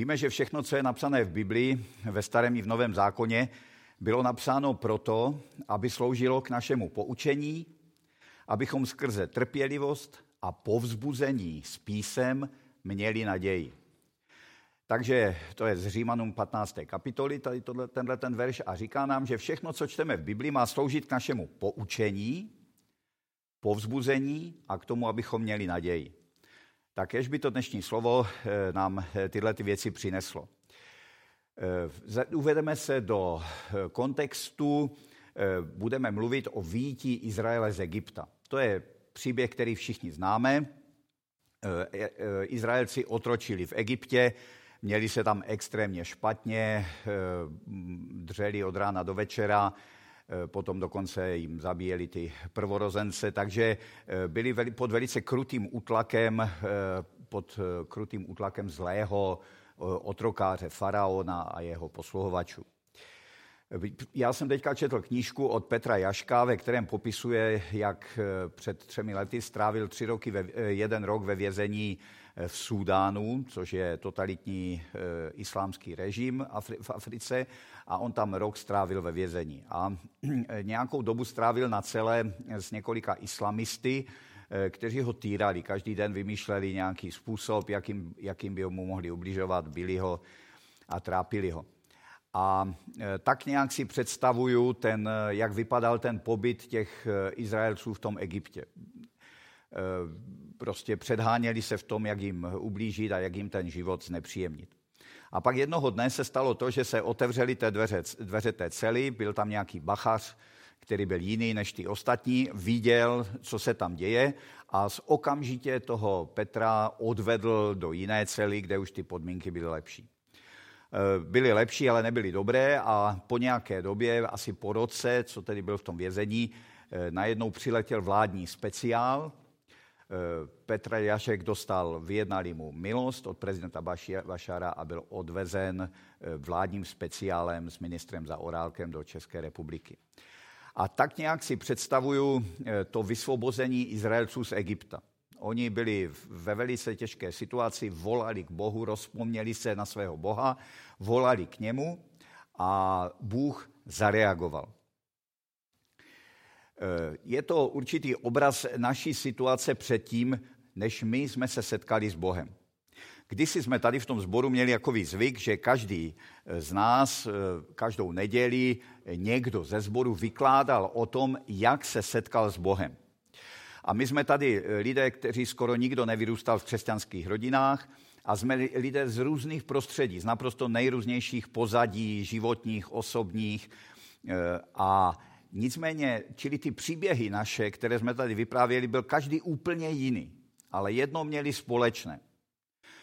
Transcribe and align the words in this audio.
Víme, 0.00 0.16
že 0.16 0.28
všechno, 0.28 0.62
co 0.62 0.76
je 0.76 0.82
napsané 0.82 1.24
v 1.24 1.30
Biblii, 1.30 1.86
ve 2.10 2.22
starém 2.22 2.56
i 2.56 2.62
v 2.62 2.66
novém 2.66 2.94
zákoně, 2.94 3.48
bylo 4.00 4.22
napsáno 4.22 4.74
proto, 4.74 5.40
aby 5.68 5.90
sloužilo 5.90 6.40
k 6.40 6.50
našemu 6.50 6.88
poučení, 6.88 7.66
abychom 8.48 8.86
skrze 8.86 9.26
trpělivost 9.26 10.24
a 10.42 10.52
povzbuzení 10.52 11.62
s 11.64 11.78
písem 11.78 12.50
měli 12.84 13.24
naději. 13.24 13.72
Takže 14.86 15.36
to 15.54 15.66
je 15.66 15.76
z 15.76 15.88
Římanům 15.88 16.32
15. 16.32 16.78
kapitoly, 16.86 17.38
tady 17.38 17.60
tohle, 17.60 17.88
tenhle 17.88 18.16
ten 18.16 18.36
verš, 18.36 18.62
a 18.66 18.76
říká 18.76 19.06
nám, 19.06 19.26
že 19.26 19.36
všechno, 19.36 19.72
co 19.72 19.86
čteme 19.86 20.16
v 20.16 20.22
Biblii, 20.22 20.50
má 20.50 20.66
sloužit 20.66 21.06
k 21.06 21.12
našemu 21.12 21.46
poučení, 21.46 22.50
povzbuzení 23.60 24.54
a 24.68 24.78
k 24.78 24.84
tomu, 24.84 25.08
abychom 25.08 25.42
měli 25.42 25.66
naději. 25.66 26.19
Tak 27.00 27.14
jež 27.14 27.28
by 27.28 27.38
to 27.38 27.50
dnešní 27.50 27.82
slovo 27.82 28.26
eh, 28.26 28.72
nám 28.72 29.04
eh, 29.14 29.28
tyhle 29.28 29.54
ty 29.54 29.62
věci 29.62 29.90
přineslo. 29.90 30.48
Eh, 32.18 32.24
uvedeme 32.24 32.76
se 32.76 33.00
do 33.00 33.42
kontextu, 33.92 34.96
budeme 35.62 36.10
mluvit 36.10 36.48
o 36.52 36.62
výjití 36.62 37.14
Izraele 37.14 37.72
z 37.72 37.80
Egypta. 37.80 38.28
To 38.48 38.58
je 38.58 38.82
příběh, 39.12 39.50
který 39.50 39.74
všichni 39.74 40.12
známe. 40.12 40.66
Izraelci 42.42 43.04
otročili 43.04 43.66
v 43.66 43.72
Egyptě, 43.76 44.32
měli 44.82 45.08
se 45.08 45.24
tam 45.24 45.42
extrémně 45.46 46.04
špatně, 46.04 46.86
dřeli 48.10 48.64
od 48.64 48.76
rána 48.76 49.02
do 49.02 49.14
večera, 49.14 49.72
potom 50.46 50.80
dokonce 50.80 51.36
jim 51.36 51.60
zabíjeli 51.60 52.08
ty 52.08 52.32
prvorozence, 52.52 53.32
takže 53.32 53.76
eh, 54.06 54.28
byli 54.28 54.54
pod 54.70 54.92
velice 54.92 55.20
krutým 55.20 55.68
útlakem, 55.70 56.40
eh, 56.40 56.50
pod 57.28 57.58
krutým 57.88 58.30
útlakem 58.30 58.70
zlého 58.70 59.38
otrokáře 59.80 60.68
faraona 60.68 61.42
a 61.42 61.60
jeho 61.60 61.88
posluhovačů. 61.88 62.64
Já 64.14 64.32
jsem 64.32 64.48
teďka 64.48 64.74
četl 64.74 65.02
knížku 65.02 65.46
od 65.46 65.64
Petra 65.64 65.96
Jaška, 65.96 66.44
ve 66.44 66.56
kterém 66.56 66.86
popisuje, 66.86 67.62
jak 67.72 68.18
před 68.48 68.84
třemi 68.84 69.14
lety 69.14 69.42
strávil 69.42 69.88
tři 69.88 70.06
roky, 70.06 70.30
ve, 70.30 70.44
jeden 70.54 71.04
rok 71.04 71.24
ve 71.24 71.34
vězení 71.34 71.98
v 72.46 72.56
Súdánu, 72.56 73.44
což 73.48 73.72
je 73.72 73.96
totalitní 73.96 74.82
islámský 75.34 75.94
režim 75.94 76.46
v 76.82 76.90
Africe 76.90 77.46
a 77.86 77.98
on 77.98 78.12
tam 78.12 78.34
rok 78.34 78.56
strávil 78.56 79.02
ve 79.02 79.12
vězení. 79.12 79.64
A 79.68 79.96
nějakou 80.62 81.02
dobu 81.02 81.24
strávil 81.24 81.68
na 81.68 81.82
celé 81.82 82.34
s 82.48 82.70
několika 82.70 83.14
islamisty, 83.14 84.04
eh, 84.50 84.70
kteří 84.70 85.00
ho 85.00 85.12
týrali. 85.12 85.62
Každý 85.62 85.94
den 85.94 86.12
vymýšleli 86.12 86.74
nějaký 86.74 87.10
způsob, 87.12 87.68
jakým, 87.68 88.14
jakým 88.18 88.54
by 88.54 88.66
mu 88.66 88.86
mohli 88.86 89.10
ubližovat, 89.10 89.68
byli 89.68 89.98
ho 89.98 90.20
a 90.88 91.00
trápili 91.00 91.50
ho. 91.50 91.64
A 92.34 92.74
eh, 93.00 93.18
tak 93.18 93.46
nějak 93.46 93.72
si 93.72 93.84
představuju, 93.84 94.72
ten, 94.72 95.08
eh, 95.08 95.34
jak 95.34 95.52
vypadal 95.52 95.98
ten 95.98 96.20
pobyt 96.20 96.66
těch 96.66 97.06
Izraelců 97.36 97.94
v 97.94 97.98
tom 97.98 98.18
Egyptě. 98.18 98.64
Prostě 100.58 100.96
předháněli 100.96 101.62
se 101.62 101.76
v 101.76 101.82
tom, 101.82 102.06
jak 102.06 102.20
jim 102.20 102.46
ublížit 102.58 103.12
a 103.12 103.18
jak 103.18 103.36
jim 103.36 103.50
ten 103.50 103.70
život 103.70 104.04
znepříjemnit. 104.04 104.68
A 105.32 105.40
pak 105.40 105.56
jednoho 105.56 105.90
dne 105.90 106.10
se 106.10 106.24
stalo 106.24 106.54
to, 106.54 106.70
že 106.70 106.84
se 106.84 107.02
otevřely 107.02 107.56
té 107.56 107.70
dveře, 107.70 108.02
dveře 108.20 108.52
té 108.52 108.70
cely, 108.70 109.10
byl 109.10 109.32
tam 109.32 109.50
nějaký 109.50 109.80
bachař, 109.80 110.36
který 110.80 111.06
byl 111.06 111.20
jiný 111.20 111.54
než 111.54 111.72
ty 111.72 111.86
ostatní, 111.86 112.48
viděl, 112.54 113.26
co 113.40 113.58
se 113.58 113.74
tam 113.74 113.94
děje 113.94 114.34
a 114.68 114.88
z 114.88 115.00
okamžitě 115.06 115.80
toho 115.80 116.30
Petra 116.34 116.90
odvedl 116.98 117.74
do 117.74 117.92
jiné 117.92 118.26
cely, 118.26 118.60
kde 118.60 118.78
už 118.78 118.90
ty 118.90 119.02
podmínky 119.02 119.50
byly 119.50 119.66
lepší. 119.66 120.08
E, 120.92 121.24
byly 121.24 121.52
lepší, 121.52 121.90
ale 121.90 122.02
nebyly 122.02 122.32
dobré 122.32 122.80
a 122.80 123.20
po 123.26 123.38
nějaké 123.38 123.82
době, 123.82 124.26
asi 124.26 124.52
po 124.52 124.72
roce, 124.72 125.24
co 125.24 125.42
tedy 125.42 125.62
byl 125.62 125.78
v 125.78 125.82
tom 125.82 125.96
vězení, 125.96 126.50
e, 126.90 127.10
najednou 127.10 127.50
přiletěl 127.50 128.02
vládní 128.02 128.46
speciál, 128.46 129.32
Eh, 130.10 130.46
Petr 130.66 130.94
Jašek 130.94 131.42
dostal, 131.42 132.00
vyjednali 132.00 132.54
mu 132.54 132.72
milost 132.72 133.26
od 133.26 133.38
prezidenta 133.38 133.82
Bašara 134.26 134.70
a 134.70 134.84
byl 134.84 135.04
odvezen 135.08 135.90
eh, 136.20 136.36
vládním 136.36 136.84
speciálem 136.84 137.70
s 137.70 137.78
ministrem 137.78 138.26
za 138.26 138.36
Orálkem 138.36 138.90
do 138.90 139.04
České 139.04 139.40
republiky. 139.40 139.96
A 140.74 140.88
tak 140.88 141.18
nějak 141.18 141.42
si 141.42 141.56
představuju 141.56 142.46
eh, 142.66 142.84
to 142.84 143.02
vysvobození 143.02 143.86
Izraelců 143.86 144.44
z 144.44 144.52
Egypta. 144.52 145.02
Oni 145.40 145.70
byli 145.70 146.10
ve 146.28 146.54
velice 146.54 146.96
těžké 146.96 147.32
situaci, 147.32 147.90
volali 147.90 148.44
k 148.44 148.50
Bohu, 148.50 148.84
rozpomněli 148.84 149.54
se 149.54 149.76
na 149.76 149.86
svého 149.86 150.16
Boha, 150.16 150.56
volali 151.00 151.46
k 151.46 151.58
němu 151.58 152.04
a 152.58 153.10
Bůh 153.20 153.70
zareagoval. 153.84 154.72
Eh, 156.80 157.16
je 157.24 157.42
to 157.42 157.68
určitý 157.68 158.16
obraz 158.16 158.66
naší 158.76 159.14
situace 159.14 159.74
předtím, 159.74 160.40
než 160.76 161.02
my 161.02 161.18
jsme 161.18 161.48
se 161.48 161.62
setkali 161.62 162.10
s 162.10 162.14
Bohem. 162.14 162.54
Kdysi 163.28 163.62
jsme 163.62 163.78
tady 163.78 164.00
v 164.00 164.06
tom 164.06 164.20
sboru 164.20 164.50
měli 164.50 164.70
jakový 164.70 165.04
zvyk, 165.04 165.38
že 165.38 165.56
každý 165.56 166.14
eh, 166.46 166.60
z 166.60 166.72
nás 166.72 167.26
eh, 167.26 167.30
každou 167.74 168.12
neděli 168.12 168.76
někdo 169.14 169.64
ze 169.64 169.80
sboru 169.80 170.14
vykládal 170.14 170.90
o 170.94 171.06
tom, 171.06 171.38
jak 171.48 171.84
se 171.84 172.02
setkal 172.02 172.50
s 172.50 172.58
Bohem. 172.58 172.96
A 173.84 173.92
my 173.92 174.06
jsme 174.06 174.24
tady 174.24 174.64
lidé, 174.78 175.10
kteří 175.10 175.46
skoro 175.46 175.76
nikdo 175.76 176.06
nevyrůstal 176.06 176.58
v 176.58 176.64
křesťanských 176.64 177.26
rodinách 177.26 177.88
a 178.24 178.36
jsme 178.36 178.54
lidé 178.54 179.08
z 179.08 179.18
různých 179.18 179.62
prostředí, 179.62 180.20
z 180.20 180.24
naprosto 180.24 180.68
nejrůznějších 180.68 181.48
pozadí, 181.48 182.24
životních, 182.24 182.92
osobních. 182.92 183.70
A 184.74 185.18
Nicméně, 185.52 186.22
čili 186.34 186.58
ty 186.58 186.70
příběhy 186.70 187.30
naše, 187.30 187.70
které 187.70 187.98
jsme 187.98 188.14
tady 188.14 188.34
vyprávěli, 188.34 188.86
byl 188.86 189.02
každý 189.02 189.40
úplně 189.40 189.90
jiný, 189.90 190.32
ale 190.70 190.92
jedno 190.92 191.24
měli 191.24 191.52
společné. 191.52 192.20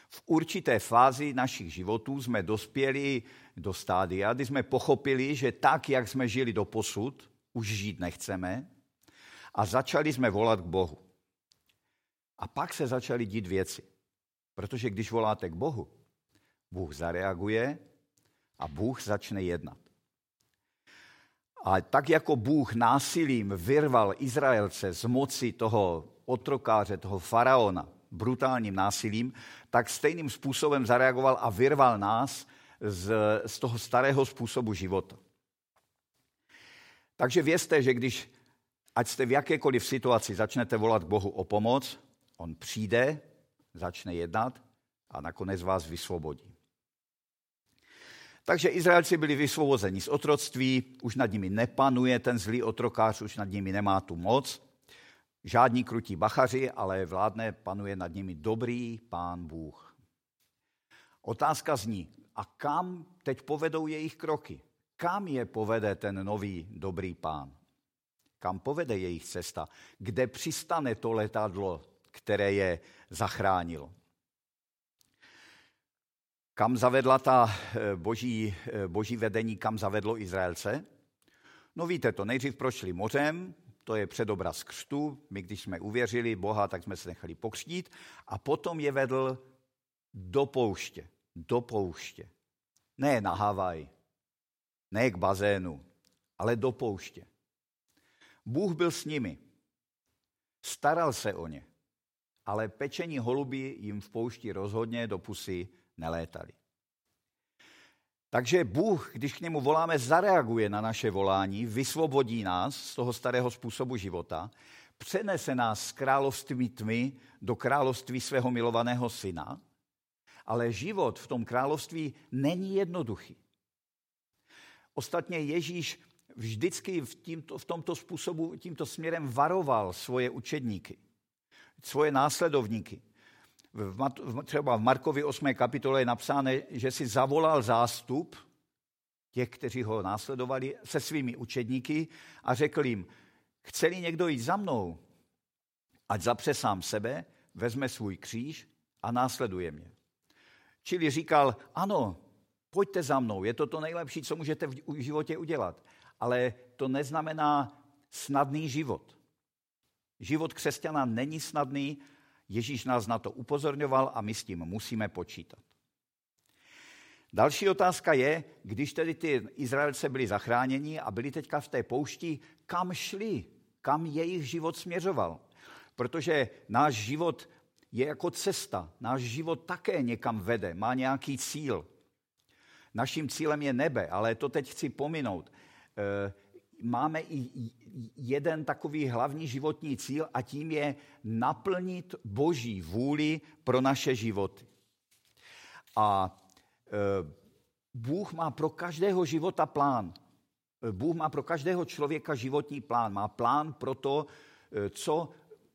V 0.10 0.24
určité 0.26 0.80
fázi 0.80 1.34
našich 1.34 1.74
životů 1.74 2.22
jsme 2.22 2.44
dospěli 2.44 3.24
do 3.58 3.74
stádia, 3.74 4.34
kdy 4.34 4.46
jsme 4.46 4.64
pochopili, 4.64 5.36
že 5.36 5.52
tak, 5.52 5.90
jak 5.90 6.08
jsme 6.08 6.28
žili 6.28 6.54
do 6.54 6.66
posud, 6.66 7.30
už 7.54 7.68
žít 7.68 8.00
nechceme 8.00 8.68
a 9.58 9.66
začali 9.66 10.14
jsme 10.14 10.30
volat 10.30 10.62
k 10.62 10.66
Bohu. 10.66 10.98
A 12.40 12.48
pak 12.48 12.74
se 12.74 12.88
začaly 12.88 13.26
dít 13.26 13.48
věci. 13.48 13.84
Protože 14.56 14.90
když 14.90 15.12
voláte 15.12 15.50
k 15.50 15.54
Bohu, 15.54 15.88
Bůh 16.72 16.94
zareaguje 16.94 17.80
a 18.60 18.68
Bůh 18.68 19.02
začne 19.02 19.44
jednat. 19.44 19.78
A 21.66 21.82
tak 21.82 22.10
jako 22.10 22.36
Bůh 22.36 22.74
násilím 22.74 23.54
vyrval 23.58 24.14
Izraelce 24.18 24.94
z 24.94 25.06
moci 25.06 25.52
toho 25.52 26.10
otrokáře, 26.26 26.98
toho 26.98 27.20
faraona, 27.20 27.90
brutálním 28.12 28.76
násilím, 28.76 29.34
tak 29.70 29.90
stejným 29.90 30.30
způsobem 30.30 30.86
zareagoval 30.86 31.38
a 31.42 31.50
vyrval 31.50 31.98
nás 31.98 32.48
z, 32.82 33.14
z 33.46 33.60
toho 33.60 33.80
starého 33.80 34.26
způsobu 34.26 34.74
života. 34.74 35.16
Takže 37.16 37.42
vězte, 37.42 37.82
že 37.82 37.94
když, 37.94 38.30
ať 38.98 39.08
jste 39.08 39.26
v 39.26 39.32
jakékoliv 39.32 39.86
situaci, 39.86 40.36
začnete 40.36 40.78
volat 40.78 41.04
k 41.04 41.08
Bohu 41.08 41.30
o 41.30 41.44
pomoc, 41.44 42.00
on 42.38 42.56
přijde, 42.56 43.22
začne 43.74 44.16
jednat 44.16 44.62
a 45.12 45.22
nakonec 45.22 45.62
vás 45.64 45.88
vysvobodí. 45.88 46.54
Takže 48.46 48.70
Izraelci 48.70 49.18
byli 49.18 49.36
vysvobozeni 49.36 50.02
z 50.02 50.08
otroctví, 50.08 50.98
už 51.02 51.16
nad 51.16 51.32
nimi 51.32 51.50
nepanuje 51.50 52.20
ten 52.20 52.40
zlý 52.40 52.64
otrokář, 52.64 53.22
už 53.22 53.38
nad 53.38 53.50
nimi 53.50 53.72
nemá 53.72 54.02
tu 54.02 54.16
moc. 54.16 54.62
Žádní 55.44 55.84
krutí 55.84 56.16
bachaři, 56.16 56.72
ale 56.72 57.06
vládne, 57.06 57.52
panuje 57.52 57.96
nad 57.96 58.14
nimi 58.14 58.36
dobrý 58.36 58.98
pán 59.10 59.48
Bůh. 59.48 59.96
Otázka 61.22 61.76
zní, 61.76 62.10
a 62.36 62.46
kam 62.46 63.06
teď 63.24 63.42
povedou 63.42 63.88
jejich 63.88 64.16
kroky? 64.16 64.62
Kam 64.96 65.28
je 65.28 65.46
povede 65.46 65.96
ten 65.96 66.26
nový 66.26 66.68
dobrý 66.72 67.14
pán? 67.14 67.57
Kam 68.40 68.60
povede 68.60 68.98
jejich 68.98 69.26
cesta? 69.26 69.70
Kde 70.00 70.28
přistane 70.28 70.96
to 70.96 71.12
letadlo, 71.12 71.82
které 72.12 72.54
je 72.54 72.80
zachránilo? 73.10 73.94
Kam 76.54 76.78
zavedla 76.78 77.20
ta 77.20 77.50
eh, 77.50 77.96
boží, 77.96 78.56
eh, 78.68 78.88
boží 78.88 79.18
vedení, 79.18 79.58
kam 79.58 79.78
zavedlo 79.78 80.22
Izraelce? 80.22 80.86
No 81.76 81.88
víte 81.88 82.12
to, 82.12 82.26
nejdřív 82.26 82.56
prošli 82.56 82.94
mořem, 82.94 83.54
to 83.84 83.96
je 83.96 84.08
předobraz 84.08 84.64
křtu, 84.64 85.24
my 85.30 85.42
když 85.42 85.62
jsme 85.62 85.80
uvěřili 85.80 86.36
Boha, 86.36 86.68
tak 86.68 86.84
jsme 86.84 86.98
se 86.98 87.10
nechali 87.10 87.36
pokřtít 87.36 87.90
a 88.28 88.38
potom 88.38 88.80
je 88.80 88.92
vedl 88.92 89.38
do 90.14 90.46
pouště, 90.46 91.10
do 91.36 91.62
pouště. 91.62 92.30
Ne 92.98 93.22
na 93.22 93.34
Havaj, 93.34 93.90
ne 94.92 95.12
k 95.12 95.16
bazénu, 95.16 95.86
ale 96.38 96.56
do 96.56 96.72
pouště. 96.72 97.26
Bůh 98.48 98.74
byl 98.74 98.92
s 98.92 99.06
nimi, 99.06 99.38
staral 100.62 101.14
se 101.14 101.34
o 101.34 101.48
ně, 101.48 101.66
ale 102.46 102.70
pečení 102.70 103.20
holuby 103.20 103.76
jim 103.80 104.02
v 104.02 104.10
poušti 104.10 104.52
rozhodně 104.52 105.08
do 105.08 105.20
pusy 105.20 105.68
nelétali. 105.98 106.54
Takže 108.30 108.64
Bůh, 108.64 109.12
když 109.14 109.34
k 109.34 109.42
němu 109.42 109.62
voláme, 109.62 110.00
zareaguje 110.00 110.70
na 110.70 110.82
naše 110.82 111.12
volání, 111.12 111.66
vysvobodí 111.66 112.44
nás 112.44 112.76
z 112.76 112.96
toho 112.96 113.14
starého 113.14 113.52
způsobu 113.52 113.98
života, 113.98 114.52
přenese 114.98 115.56
nás 115.56 115.88
z 115.88 115.92
království 115.92 116.70
tmy 116.70 117.14
do 117.42 117.56
království 117.56 118.22
svého 118.22 118.52
milovaného 118.52 119.10
syna, 119.10 119.62
ale 120.46 120.72
život 120.72 121.20
v 121.20 121.28
tom 121.28 121.46
království 121.46 122.14
není 122.32 122.76
jednoduchý. 122.76 123.36
Ostatně 124.94 125.40
Ježíš 125.40 126.00
vždycky 126.38 127.02
v, 127.02 127.16
tímto, 127.16 127.58
v 127.58 127.66
tomto 127.66 127.96
způsobu, 127.96 128.56
tímto 128.56 128.86
směrem 128.86 129.28
varoval 129.28 129.94
svoje 129.94 130.30
učedníky, 130.30 130.98
svoje 131.84 132.12
následovníky. 132.12 133.02
V, 133.74 134.10
v, 134.20 134.44
třeba 134.44 134.78
v 134.78 134.82
Markovi 134.82 135.24
8. 135.24 135.54
kapitole 135.54 136.02
je 136.02 136.06
napsáno, 136.06 136.52
že 136.70 136.92
si 136.92 137.08
zavolal 137.08 137.62
zástup 137.62 138.36
těch, 139.32 139.50
kteří 139.50 139.84
ho 139.84 140.02
následovali, 140.02 140.76
se 140.84 141.00
svými 141.00 141.38
učedníky 141.38 142.08
a 142.44 142.54
řekl 142.54 142.86
jim, 142.86 143.06
chce 143.62 143.90
někdo 143.90 144.28
jít 144.28 144.40
za 144.40 144.58
mnou, 144.58 145.00
ať 146.10 146.22
zapře 146.22 146.54
sám 146.54 146.82
sebe, 146.82 147.26
vezme 147.56 147.90
svůj 147.90 148.18
kříž 148.18 148.68
a 149.02 149.12
následuje 149.12 149.72
mě. 149.72 149.92
Čili 150.84 151.10
říkal, 151.10 151.56
ano, 151.76 152.18
pojďte 152.70 153.04
za 153.04 153.20
mnou, 153.20 153.44
je 153.44 153.54
to 153.54 153.68
to 153.68 153.80
nejlepší, 153.80 154.22
co 154.22 154.36
můžete 154.36 154.68
v 154.68 155.02
životě 155.02 155.38
udělat. 155.38 155.84
Ale 156.20 156.54
to 156.76 156.88
neznamená 156.88 157.82
snadný 158.10 158.70
život. 158.70 159.18
Život 160.20 160.54
křesťana 160.54 161.06
není 161.06 161.40
snadný, 161.40 161.98
Ježíš 162.50 162.86
nás 162.86 163.08
na 163.08 163.20
to 163.20 163.32
upozorňoval 163.32 164.12
a 164.16 164.22
my 164.22 164.34
s 164.34 164.44
tím 164.44 164.60
musíme 164.60 165.08
počítat. 165.08 165.60
Další 167.34 167.70
otázka 167.70 168.14
je, 168.14 168.44
když 168.64 168.94
tedy 168.94 169.14
ty 169.14 169.48
Izraelce 169.56 170.10
byli 170.10 170.28
zachráněni 170.28 171.00
a 171.00 171.12
byli 171.12 171.32
teďka 171.32 171.60
v 171.60 171.68
té 171.68 171.84
poušti, 171.84 172.40
kam 172.66 172.94
šli, 172.94 173.46
kam 173.82 174.06
jejich 174.06 174.50
život 174.50 174.78
směřoval. 174.78 175.40
Protože 175.96 176.50
náš 176.70 176.96
život 176.96 177.50
je 177.92 178.08
jako 178.08 178.32
cesta. 178.32 178.92
Náš 179.00 179.22
život 179.22 179.56
také 179.56 180.02
někam 180.02 180.40
vede, 180.40 180.74
má 180.74 180.94
nějaký 180.94 181.38
cíl. 181.38 181.86
Naším 182.94 183.30
cílem 183.30 183.62
je 183.62 183.74
nebe, 183.74 184.08
ale 184.08 184.36
to 184.36 184.50
teď 184.50 184.72
chci 184.72 184.90
pominout. 184.90 185.52
Eh, 185.98 186.34
máme 186.82 187.22
i 187.22 187.72
jeden 188.16 188.66
takový 188.66 189.08
hlavní 189.08 189.48
životní 189.48 189.98
cíl 189.98 190.30
a 190.34 190.42
tím 190.42 190.72
je 190.72 190.96
naplnit 191.24 192.16
boží 192.24 192.82
vůli 192.82 193.42
pro 193.64 193.82
naše 193.82 194.16
životy. 194.16 194.66
A 195.96 196.38
eh, 196.88 197.34
Bůh 197.94 198.34
má 198.34 198.52
pro 198.52 198.70
každého 198.70 199.26
života 199.26 199.66
plán. 199.66 200.14
Eh, 200.84 200.92
Bůh 200.92 201.16
má 201.16 201.30
pro 201.30 201.44
každého 201.44 201.86
člověka 201.86 202.36
životní 202.36 202.82
plán. 202.82 203.14
Má 203.14 203.28
plán 203.28 203.74
pro 203.74 203.96
to, 203.96 204.26
co 204.90 205.30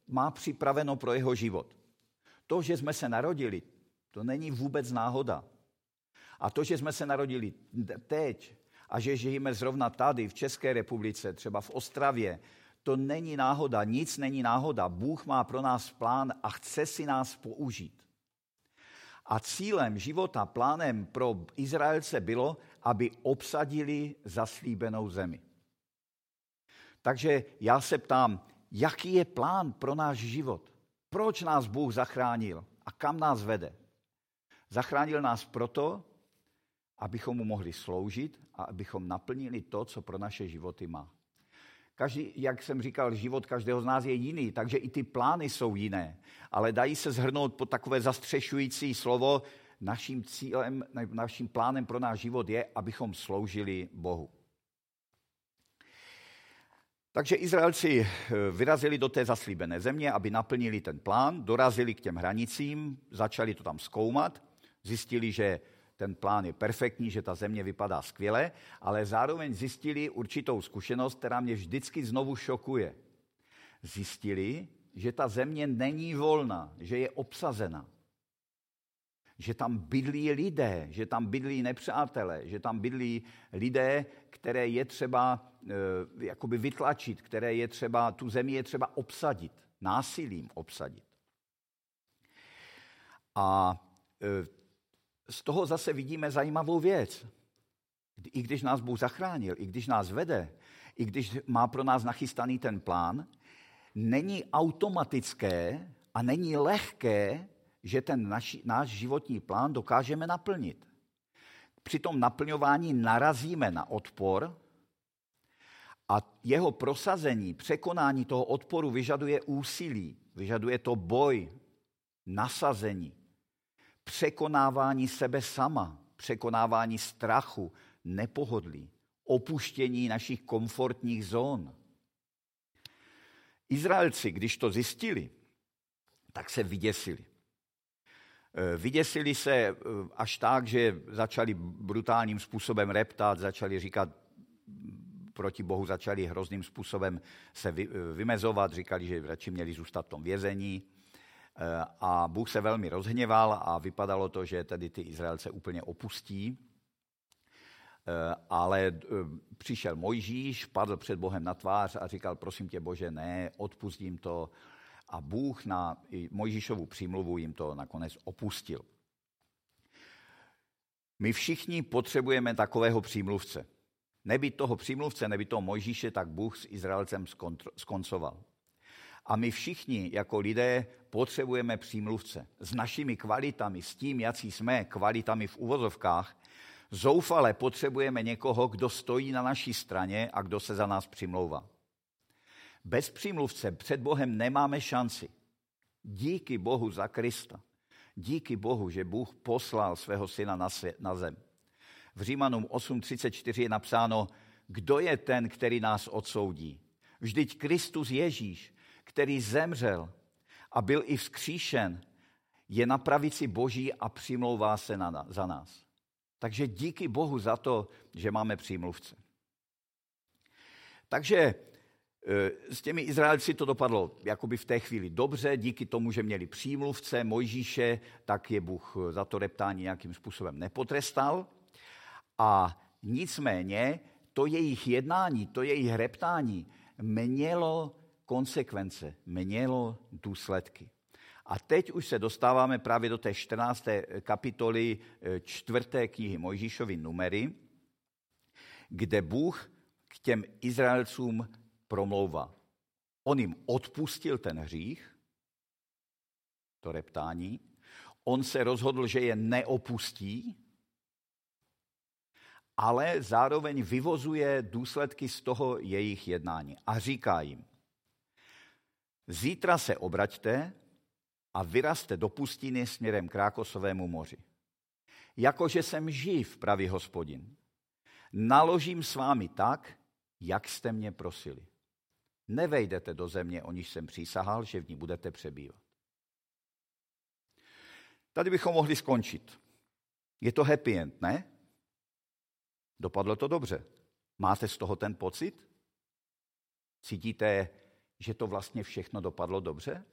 má 0.06 0.30
připraveno 0.30 0.96
pro 0.96 1.12
jeho 1.12 1.34
život. 1.34 1.76
To, 2.46 2.62
že 2.62 2.76
jsme 2.76 2.92
se 2.92 3.08
narodili, 3.08 3.62
to 4.10 4.24
není 4.24 4.50
vůbec 4.50 4.92
náhoda. 4.92 5.44
A 6.40 6.50
to, 6.50 6.64
že 6.64 6.78
jsme 6.78 6.92
se 6.92 7.06
narodili 7.06 7.52
teď 8.06 8.61
a 8.92 9.00
že 9.00 9.16
žijeme 9.16 9.54
zrovna 9.54 9.90
tady 9.90 10.28
v 10.28 10.34
České 10.34 10.72
republice, 10.72 11.32
třeba 11.32 11.60
v 11.60 11.70
Ostravě, 11.70 12.40
to 12.82 12.96
není 12.96 13.36
náhoda, 13.36 13.84
nic 13.84 14.18
není 14.18 14.42
náhoda. 14.42 14.88
Bůh 14.88 15.26
má 15.26 15.44
pro 15.44 15.60
nás 15.60 15.90
plán 15.90 16.32
a 16.42 16.50
chce 16.50 16.86
si 16.86 17.06
nás 17.06 17.36
použít. 17.36 18.04
A 19.26 19.40
cílem 19.40 19.98
života, 19.98 20.46
plánem 20.46 21.06
pro 21.06 21.46
Izraelce 21.56 22.20
bylo, 22.20 22.56
aby 22.82 23.10
obsadili 23.22 24.14
zaslíbenou 24.24 25.08
zemi. 25.08 25.40
Takže 27.02 27.44
já 27.60 27.80
se 27.80 27.98
ptám, 27.98 28.40
jaký 28.72 29.12
je 29.12 29.24
plán 29.24 29.72
pro 29.72 29.94
náš 29.94 30.18
život? 30.18 30.72
Proč 31.10 31.42
nás 31.42 31.66
Bůh 31.66 31.94
zachránil 31.94 32.64
a 32.86 32.92
kam 32.92 33.20
nás 33.20 33.42
vede? 33.42 33.72
Zachránil 34.70 35.22
nás 35.22 35.44
proto, 35.44 36.04
abychom 37.02 37.36
mu 37.36 37.44
mohli 37.44 37.72
sloužit 37.72 38.40
a 38.54 38.62
abychom 38.62 39.08
naplnili 39.08 39.62
to, 39.62 39.84
co 39.84 40.02
pro 40.02 40.18
naše 40.18 40.48
životy 40.48 40.86
má. 40.86 41.10
Každý, 41.94 42.32
jak 42.36 42.62
jsem 42.62 42.82
říkal, 42.82 43.14
život 43.14 43.46
každého 43.46 43.82
z 43.82 43.84
nás 43.84 44.04
je 44.04 44.12
jiný, 44.12 44.52
takže 44.52 44.76
i 44.76 44.88
ty 44.88 45.02
plány 45.02 45.48
jsou 45.48 45.74
jiné. 45.74 46.18
Ale 46.50 46.72
dají 46.72 46.96
se 46.96 47.12
zhrnout 47.12 47.54
pod 47.54 47.70
takové 47.70 48.00
zastřešující 48.00 48.94
slovo, 48.94 49.42
naším 49.80 50.24
cílem, 50.24 50.84
naším 51.12 51.48
plánem 51.48 51.86
pro 51.86 51.98
náš 51.98 52.20
život 52.20 52.48
je, 52.48 52.66
abychom 52.74 53.14
sloužili 53.14 53.88
Bohu. 53.92 54.30
Takže 57.12 57.36
Izraelci 57.36 58.00
eh, 58.00 58.34
vyrazili 58.50 58.98
do 58.98 59.08
té 59.08 59.24
zaslíbené 59.24 59.80
země, 59.80 60.12
aby 60.12 60.30
naplnili 60.30 60.80
ten 60.80 60.98
plán, 60.98 61.44
dorazili 61.44 61.94
k 61.94 62.00
těm 62.00 62.16
hranicím, 62.16 62.98
začali 63.10 63.54
to 63.54 63.62
tam 63.62 63.78
zkoumat, 63.78 64.42
zjistili, 64.82 65.32
že 65.32 65.60
ten 65.96 66.14
plán 66.14 66.44
je 66.44 66.52
perfektní, 66.52 67.10
že 67.10 67.22
ta 67.22 67.34
země 67.34 67.62
vypadá 67.62 68.02
skvěle, 68.02 68.52
ale 68.80 69.06
zároveň 69.06 69.54
zjistili 69.54 70.10
určitou 70.10 70.62
zkušenost, 70.62 71.18
která 71.18 71.40
mě 71.40 71.54
vždycky 71.54 72.04
znovu 72.04 72.36
šokuje. 72.36 72.94
Zjistili, 73.82 74.68
že 74.94 75.12
ta 75.12 75.28
země 75.28 75.66
není 75.66 76.14
volná, 76.14 76.72
že 76.78 76.98
je 76.98 77.10
obsazena. 77.10 77.86
Že 79.38 79.54
tam 79.54 79.78
bydlí 79.78 80.32
lidé, 80.32 80.86
že 80.90 81.06
tam 81.06 81.26
bydlí 81.26 81.62
nepřátelé, 81.62 82.48
že 82.48 82.60
tam 82.60 82.78
bydlí 82.78 83.22
lidé, 83.52 84.06
které 84.30 84.68
je 84.68 84.84
třeba 84.84 85.52
e, 85.70 85.74
jakoby 86.24 86.58
vytlačit, 86.58 87.22
které 87.22 87.54
je 87.54 87.68
třeba, 87.68 88.12
tu 88.12 88.30
zemi 88.30 88.52
je 88.52 88.62
třeba 88.62 88.96
obsadit, 88.96 89.52
násilím 89.80 90.50
obsadit. 90.54 91.04
A 93.34 93.76
e, 94.22 94.61
z 95.32 95.42
toho 95.42 95.66
zase 95.66 95.92
vidíme 95.92 96.30
zajímavou 96.30 96.80
věc. 96.80 97.26
I 98.32 98.42
když 98.42 98.62
nás 98.62 98.80
Bůh 98.80 98.98
zachránil, 98.98 99.54
i 99.58 99.66
když 99.66 99.86
nás 99.86 100.10
vede, 100.10 100.52
i 100.96 101.04
když 101.04 101.38
má 101.46 101.66
pro 101.66 101.84
nás 101.84 102.04
nachystaný 102.04 102.58
ten 102.58 102.80
plán, 102.80 103.26
není 103.94 104.44
automatické 104.44 105.88
a 106.14 106.22
není 106.22 106.56
lehké, 106.56 107.48
že 107.82 108.02
ten 108.02 108.28
naš, 108.28 108.58
náš 108.64 108.88
životní 108.88 109.40
plán 109.40 109.72
dokážeme 109.72 110.26
naplnit. 110.26 110.86
Při 111.82 111.98
tom 111.98 112.20
naplňování 112.20 112.94
narazíme 112.94 113.70
na 113.70 113.90
odpor 113.90 114.58
a 116.08 116.18
jeho 116.44 116.70
prosazení, 116.70 117.54
překonání 117.54 118.24
toho 118.24 118.44
odporu 118.44 118.90
vyžaduje 118.90 119.40
úsilí, 119.42 120.16
vyžaduje 120.34 120.78
to 120.78 120.96
boj, 120.96 121.52
nasazení 122.26 123.21
překonávání 124.04 125.08
sebe 125.08 125.42
sama, 125.42 125.98
překonávání 126.16 126.98
strachu, 126.98 127.72
nepohodlí, 128.04 128.90
opuštění 129.24 130.08
našich 130.08 130.42
komfortních 130.42 131.26
zón. 131.26 131.74
Izraelci, 133.68 134.32
když 134.32 134.56
to 134.56 134.70
zjistili, 134.70 135.30
tak 136.32 136.50
se 136.50 136.62
vyděsili. 136.62 137.24
Eh, 138.54 138.76
vyděsili 138.76 139.34
se 139.34 139.52
eh, 139.52 139.74
až 140.16 140.38
tak, 140.38 140.66
že 140.66 141.00
začali 141.06 141.54
brutálním 141.58 142.40
způsobem 142.40 142.90
reptat, 142.90 143.38
začali 143.38 143.80
říkat 143.80 144.08
proti 145.32 145.62
Bohu, 145.62 145.86
začali 145.86 146.26
hrozným 146.26 146.62
způsobem 146.62 147.20
se 147.52 147.68
eh, 147.68 147.86
vymezovat, 148.14 148.72
říkali, 148.72 149.06
že 149.06 149.22
radši 149.26 149.50
měli 149.50 149.72
zůstat 149.72 150.06
v 150.06 150.08
tom 150.08 150.22
vězení. 150.22 150.82
Eh, 151.56 151.84
a 152.00 152.28
Bůh 152.28 152.50
se 152.50 152.60
velmi 152.60 152.88
rozhněval 152.88 153.60
a 153.62 153.78
vypadalo 153.78 154.28
to, 154.28 154.44
že 154.44 154.64
tedy 154.64 154.90
ty 154.90 155.00
Izraelce 155.00 155.50
úplně 155.50 155.82
opustí. 155.82 156.58
Eh, 158.06 158.34
ale 158.50 158.86
eh, 158.86 158.98
přišel 159.58 159.96
Mojžíš, 159.96 160.64
padl 160.64 160.96
před 160.96 161.18
Bohem 161.18 161.44
na 161.44 161.54
tvář 161.54 161.96
a 162.00 162.06
říkal, 162.06 162.36
prosím 162.36 162.68
tě 162.68 162.80
Bože, 162.80 163.10
ne, 163.10 163.50
odpustím 163.56 164.18
to. 164.18 164.50
A 165.08 165.20
Bůh 165.20 165.64
na 165.64 165.96
Mojžíšovu 166.30 166.86
přímluvu 166.86 167.38
jim 167.38 167.52
to 167.52 167.74
nakonec 167.74 168.18
opustil. 168.24 168.80
My 171.18 171.32
všichni 171.32 171.82
potřebujeme 171.82 172.54
takového 172.54 173.00
přímluvce. 173.00 173.66
Nebýt 174.24 174.56
toho 174.56 174.76
přímluvce, 174.76 175.28
nebýt 175.28 175.48
toho 175.48 175.62
Mojžíše, 175.62 176.10
tak 176.10 176.28
Bůh 176.28 176.56
s 176.56 176.66
Izraelcem 176.70 177.24
skoncoval. 177.76 178.44
A 179.26 179.36
my 179.36 179.50
všichni 179.50 180.10
jako 180.12 180.38
lidé 180.38 180.86
potřebujeme 181.10 181.76
přímluvce. 181.76 182.46
S 182.60 182.74
našimi 182.74 183.16
kvalitami, 183.16 183.82
s 183.82 183.94
tím, 183.94 184.20
jaký 184.20 184.50
jsme, 184.50 184.84
kvalitami 184.84 185.46
v 185.46 185.56
uvozovkách, 185.56 186.36
zoufale 186.90 187.54
potřebujeme 187.54 188.22
někoho, 188.22 188.68
kdo 188.68 188.88
stojí 188.88 189.32
na 189.32 189.42
naší 189.42 189.74
straně 189.74 190.30
a 190.32 190.42
kdo 190.42 190.60
se 190.60 190.74
za 190.74 190.86
nás 190.86 191.06
přimlouvá. 191.06 191.64
Bez 192.84 193.10
přímluvce 193.10 193.72
před 193.72 194.00
Bohem 194.00 194.36
nemáme 194.36 194.80
šanci. 194.80 195.28
Díky 196.02 196.58
Bohu 196.58 196.90
za 196.90 197.08
Krista. 197.08 197.60
Díky 198.14 198.56
Bohu, 198.56 198.90
že 198.90 199.04
Bůh 199.04 199.34
poslal 199.34 199.96
svého 199.96 200.28
syna 200.28 200.56
na, 200.56 200.70
svět, 200.70 201.00
na 201.00 201.14
zem. 201.14 201.36
V 202.16 202.22
Římanům 202.22 202.64
8.34 202.64 203.62
je 203.62 203.68
napsáno, 203.68 204.28
kdo 204.66 204.98
je 204.98 205.16
ten, 205.16 205.48
který 205.48 205.80
nás 205.80 206.08
odsoudí? 206.08 206.80
Vždyť 207.20 207.58
Kristus 207.58 208.10
Ježíš, 208.10 208.74
který 209.04 209.40
zemřel 209.40 210.12
a 210.72 210.82
byl 210.82 211.02
i 211.06 211.16
vzkříšen, 211.16 212.00
je 212.68 212.86
na 212.86 212.98
pravici 212.98 213.46
Boží 213.46 213.92
a 213.92 214.08
přimlouvá 214.08 214.76
se 214.76 214.96
na, 214.96 215.26
za 215.28 215.46
nás. 215.46 215.84
Takže 216.38 216.66
díky 216.66 217.08
Bohu 217.08 217.38
za 217.38 217.56
to, 217.56 217.88
že 218.14 218.30
máme 218.30 218.56
přímluvce. 218.56 219.16
Takže 221.08 221.36
e, 221.36 221.54
s 222.74 222.82
těmi 222.82 223.02
Izraelci 223.02 223.54
to 223.54 223.64
dopadlo 223.64 224.16
jakoby 224.24 224.56
v 224.56 224.64
té 224.64 224.80
chvíli 224.80 225.10
dobře, 225.10 225.56
díky 225.56 225.86
tomu, 225.86 226.12
že 226.12 226.22
měli 226.22 226.46
přímluvce 226.46 227.24
Mojžíše, 227.24 228.00
tak 228.24 228.50
je 228.50 228.60
Bůh 228.60 228.96
za 229.10 229.24
to 229.24 229.38
reptání 229.38 229.82
nějakým 229.82 230.14
způsobem 230.14 230.58
nepotrestal. 230.58 231.46
A 232.38 232.80
nicméně 233.02 234.00
to 234.32 234.46
jejich 234.46 234.88
jednání, 234.88 235.46
to 235.46 235.62
jejich 235.62 235.94
reptání 235.94 236.66
mělo 237.02 238.01
konsekvence, 238.32 239.14
mělo 239.26 239.98
důsledky. 240.12 240.90
A 241.44 241.58
teď 241.58 241.90
už 241.90 242.06
se 242.08 242.18
dostáváme 242.18 242.78
právě 242.78 243.10
do 243.10 243.18
té 243.18 243.34
14. 243.34 243.84
kapitoly 244.20 244.98
eh, 245.20 245.40
čtvrté 245.40 246.08
knihy 246.08 246.38
Mojžíšovi 246.38 246.96
numery, 246.96 247.52
kde 248.88 249.22
Bůh 249.22 249.70
k 250.08 250.18
těm 250.18 250.44
Izraelcům 250.60 251.48
promlouvá. 251.88 252.54
On 253.24 253.38
jim 253.38 253.54
odpustil 253.66 254.38
ten 254.38 254.58
hřích, 254.58 255.16
to 256.80 256.92
reptání, 256.92 257.60
on 258.24 258.44
se 258.44 258.64
rozhodl, 258.64 259.06
že 259.06 259.20
je 259.20 259.36
neopustí, 259.36 260.56
ale 262.76 263.22
zároveň 263.22 263.82
vyvozuje 263.82 264.62
důsledky 264.62 265.28
z 265.28 265.40
toho 265.40 265.78
jejich 265.78 266.28
jednání 266.28 266.76
a 266.86 266.98
říká 266.98 267.40
jim, 267.40 267.64
zítra 269.26 269.78
se 269.78 269.96
obraťte 269.96 270.72
a 271.54 271.62
vyraste 271.62 272.16
do 272.16 272.28
pustiny 272.28 272.86
směrem 272.86 273.28
k 273.28 273.34
Rákosovému 273.34 274.08
moři. 274.08 274.36
Jakože 275.36 275.82
jsem 275.82 276.10
živ, 276.10 276.56
pravý 276.56 276.88
hospodin, 276.88 277.56
naložím 278.32 279.02
s 279.02 279.14
vámi 279.14 279.48
tak, 279.48 279.98
jak 280.40 280.68
jste 280.68 280.92
mě 280.92 281.12
prosili. 281.12 281.66
Nevejdete 282.48 283.14
do 283.14 283.28
země, 283.28 283.62
o 283.62 283.72
níž 283.72 283.90
jsem 283.90 284.06
přísahal, 284.06 284.64
že 284.64 284.80
v 284.80 284.88
ní 284.88 284.96
budete 284.96 285.30
přebývat. 285.30 285.82
Tady 288.32 288.50
bychom 288.50 288.74
mohli 288.74 288.96
skončit. 288.96 289.60
Je 290.40 290.52
to 290.52 290.64
happy 290.64 290.98
end, 290.98 291.22
ne? 291.22 291.44
Dopadlo 293.00 293.36
to 293.36 293.48
dobře. 293.48 293.84
Máte 294.38 294.68
z 294.68 294.78
toho 294.78 294.96
ten 294.96 295.14
pocit? 295.14 295.68
Cítíte, 297.00 297.68
že 298.22 298.34
to 298.34 298.46
vlastně 298.46 298.82
všechno 298.82 299.20
dopadlo 299.20 299.60
dobře? 299.60 300.04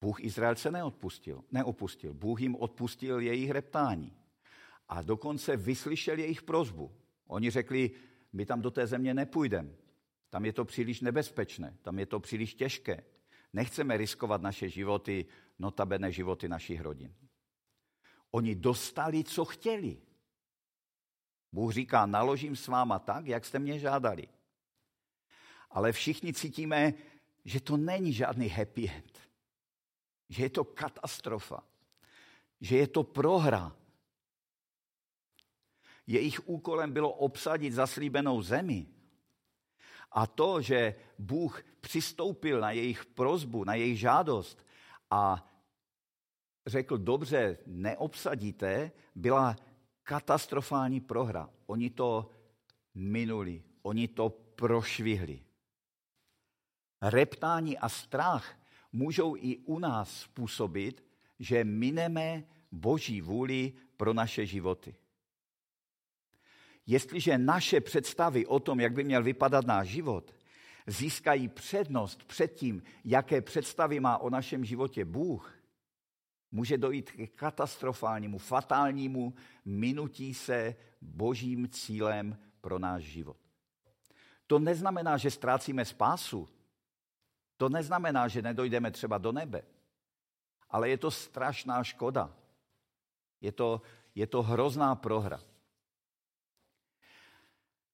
Bůh 0.00 0.24
Izraelce 0.24 0.70
neodpustil, 0.70 1.44
neopustil. 1.50 2.14
Bůh 2.14 2.40
jim 2.40 2.56
odpustil 2.56 3.20
jejich 3.20 3.50
reptání. 3.50 4.16
A 4.88 5.02
dokonce 5.02 5.56
vyslyšel 5.56 6.18
jejich 6.18 6.42
prozbu. 6.42 6.92
Oni 7.26 7.50
řekli, 7.50 7.90
my 8.32 8.46
tam 8.46 8.62
do 8.62 8.70
té 8.70 8.86
země 8.86 9.14
nepůjdeme. 9.14 9.70
Tam 10.30 10.44
je 10.44 10.52
to 10.52 10.64
příliš 10.64 11.00
nebezpečné, 11.00 11.76
tam 11.82 11.98
je 11.98 12.06
to 12.06 12.20
příliš 12.20 12.54
těžké. 12.54 13.04
Nechceme 13.52 13.96
riskovat 13.96 14.42
naše 14.42 14.68
životy, 14.68 15.26
notabene 15.58 16.12
životy 16.12 16.48
našich 16.48 16.80
rodin. 16.80 17.14
Oni 18.30 18.54
dostali, 18.54 19.24
co 19.24 19.44
chtěli. 19.44 20.02
Bůh 21.52 21.72
říká, 21.72 22.06
naložím 22.06 22.56
s 22.56 22.68
váma 22.68 22.98
tak, 22.98 23.26
jak 23.26 23.44
jste 23.44 23.58
mě 23.58 23.78
žádali. 23.78 24.28
Ale 25.70 25.92
všichni 25.92 26.32
cítíme, 26.32 26.94
že 27.44 27.60
to 27.60 27.76
není 27.76 28.12
žádný 28.12 28.48
happy 28.48 28.90
end. 28.90 29.18
Že 30.28 30.42
je 30.42 30.50
to 30.50 30.64
katastrofa. 30.64 31.62
Že 32.60 32.76
je 32.76 32.86
to 32.86 33.02
prohra. 33.02 33.76
Jejich 36.06 36.48
úkolem 36.48 36.92
bylo 36.92 37.12
obsadit 37.12 37.72
zaslíbenou 37.72 38.42
zemi. 38.42 38.86
A 40.12 40.26
to, 40.26 40.62
že 40.62 40.94
Bůh 41.18 41.62
přistoupil 41.80 42.60
na 42.60 42.70
jejich 42.70 43.06
prozbu, 43.06 43.64
na 43.64 43.74
jejich 43.74 43.98
žádost 43.98 44.66
a 45.10 45.50
řekl, 46.66 46.98
dobře, 46.98 47.58
neobsadíte, 47.66 48.92
byla 49.14 49.56
katastrofální 50.02 51.00
prohra. 51.00 51.50
Oni 51.66 51.90
to 51.90 52.30
minuli, 52.94 53.62
oni 53.82 54.08
to 54.08 54.30
prošvihli. 54.30 55.44
Reptání 57.02 57.78
a 57.78 57.88
strach 57.88 58.58
můžou 58.92 59.36
i 59.36 59.58
u 59.58 59.78
nás 59.78 60.20
způsobit, 60.20 61.04
že 61.38 61.64
mineme 61.64 62.44
Boží 62.72 63.20
vůli 63.20 63.72
pro 63.96 64.12
naše 64.12 64.46
životy. 64.46 64.94
Jestliže 66.86 67.38
naše 67.38 67.80
představy 67.80 68.46
o 68.46 68.60
tom, 68.60 68.80
jak 68.80 68.92
by 68.92 69.04
měl 69.04 69.22
vypadat 69.22 69.66
náš 69.66 69.88
život, 69.88 70.34
získají 70.86 71.48
přednost 71.48 72.24
před 72.24 72.54
tím, 72.54 72.82
jaké 73.04 73.40
představy 73.40 74.00
má 74.00 74.18
o 74.18 74.30
našem 74.30 74.64
životě 74.64 75.04
Bůh, 75.04 75.54
může 76.52 76.78
dojít 76.78 77.10
k 77.10 77.30
katastrofálnímu, 77.34 78.38
fatálnímu 78.38 79.34
minutí 79.64 80.34
se 80.34 80.76
božím 81.00 81.68
cílem 81.68 82.38
pro 82.60 82.78
náš 82.78 83.02
život. 83.04 83.36
To 84.46 84.58
neznamená, 84.58 85.16
že 85.16 85.30
ztrácíme 85.30 85.84
spásu. 85.84 86.48
To 87.60 87.68
neznamená, 87.68 88.28
že 88.28 88.42
nedojdeme 88.42 88.90
třeba 88.90 89.18
do 89.18 89.32
nebe. 89.32 89.62
Ale 90.70 90.88
je 90.88 90.98
to 90.98 91.10
strašná 91.10 91.84
škoda. 91.84 92.32
Je 93.40 93.52
to, 93.52 93.82
je 94.14 94.26
to 94.26 94.42
hrozná 94.42 94.94
prohra. 94.94 95.40